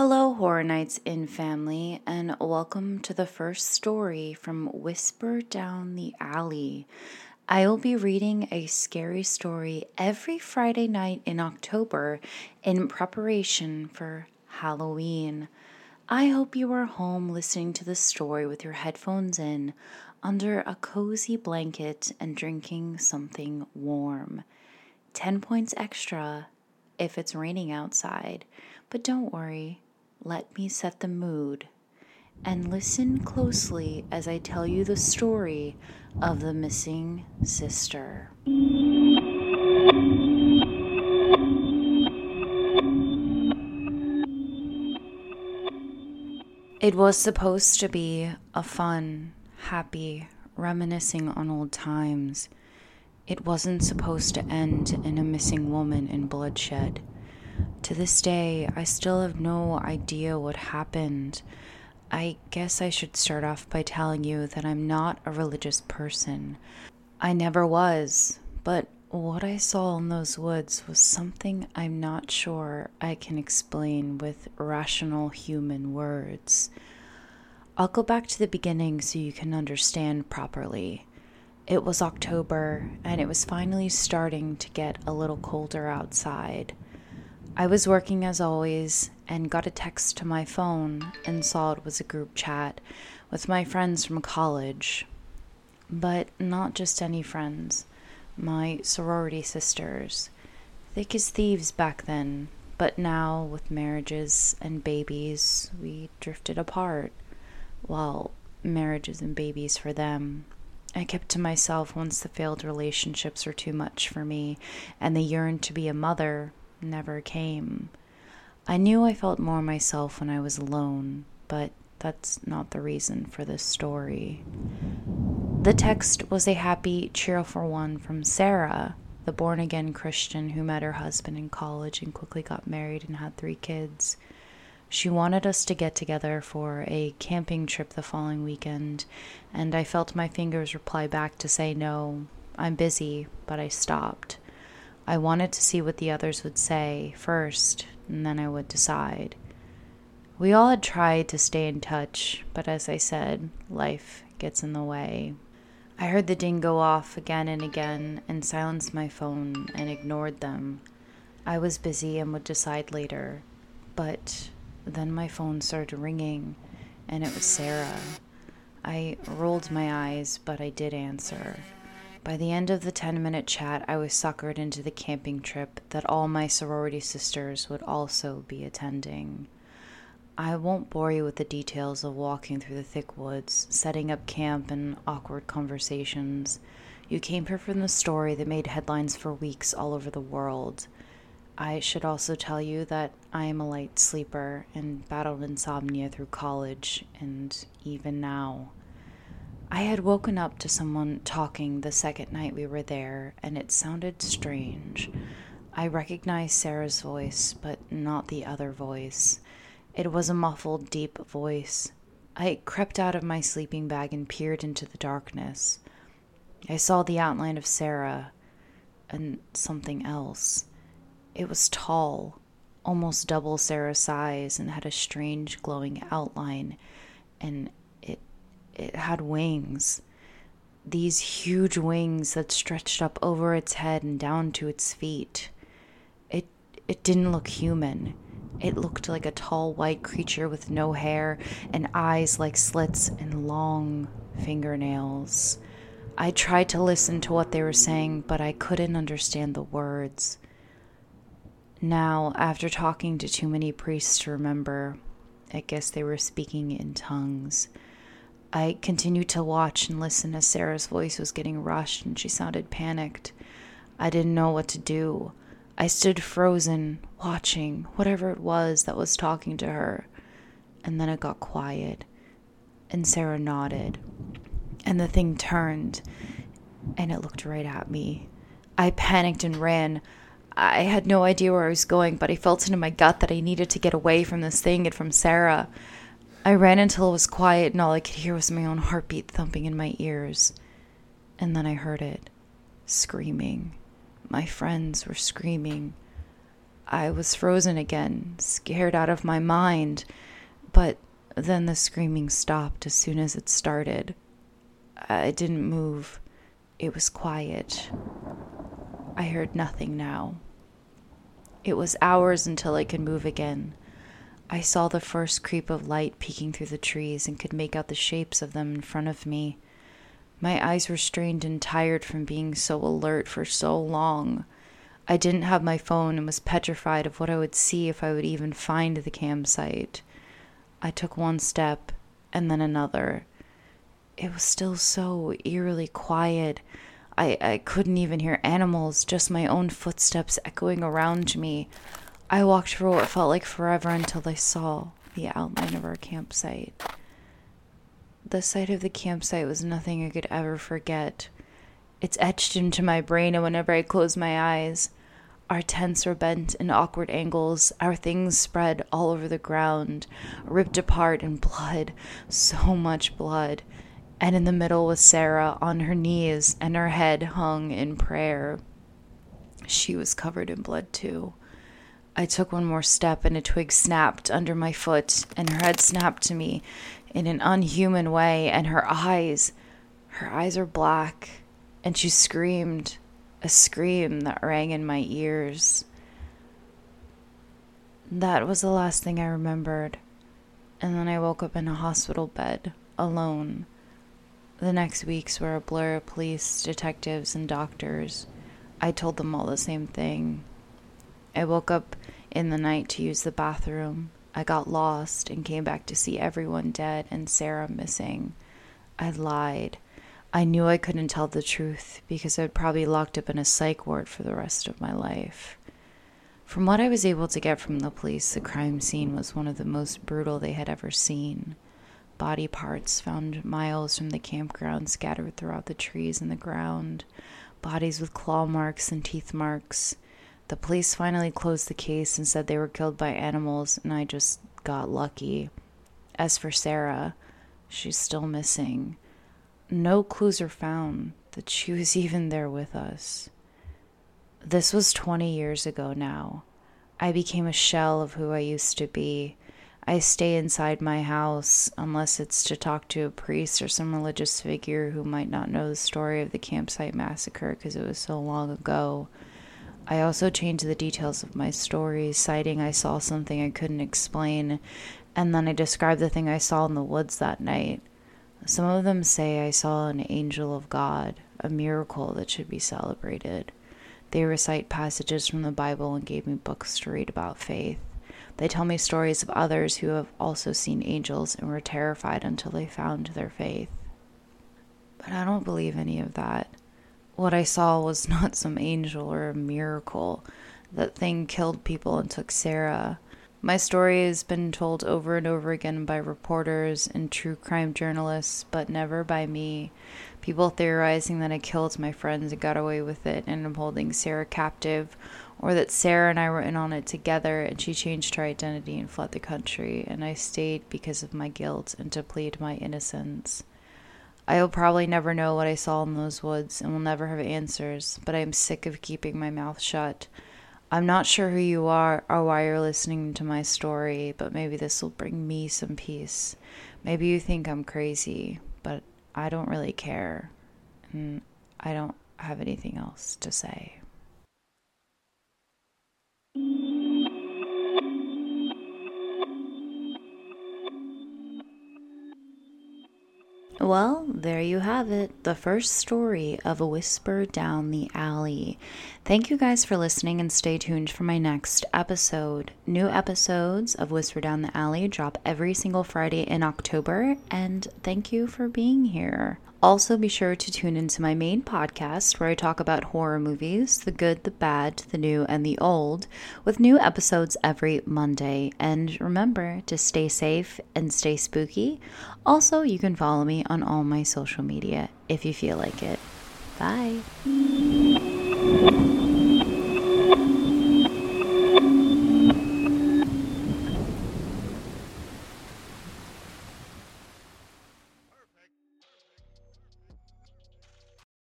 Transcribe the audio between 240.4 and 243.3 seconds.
with no hair and eyes like slits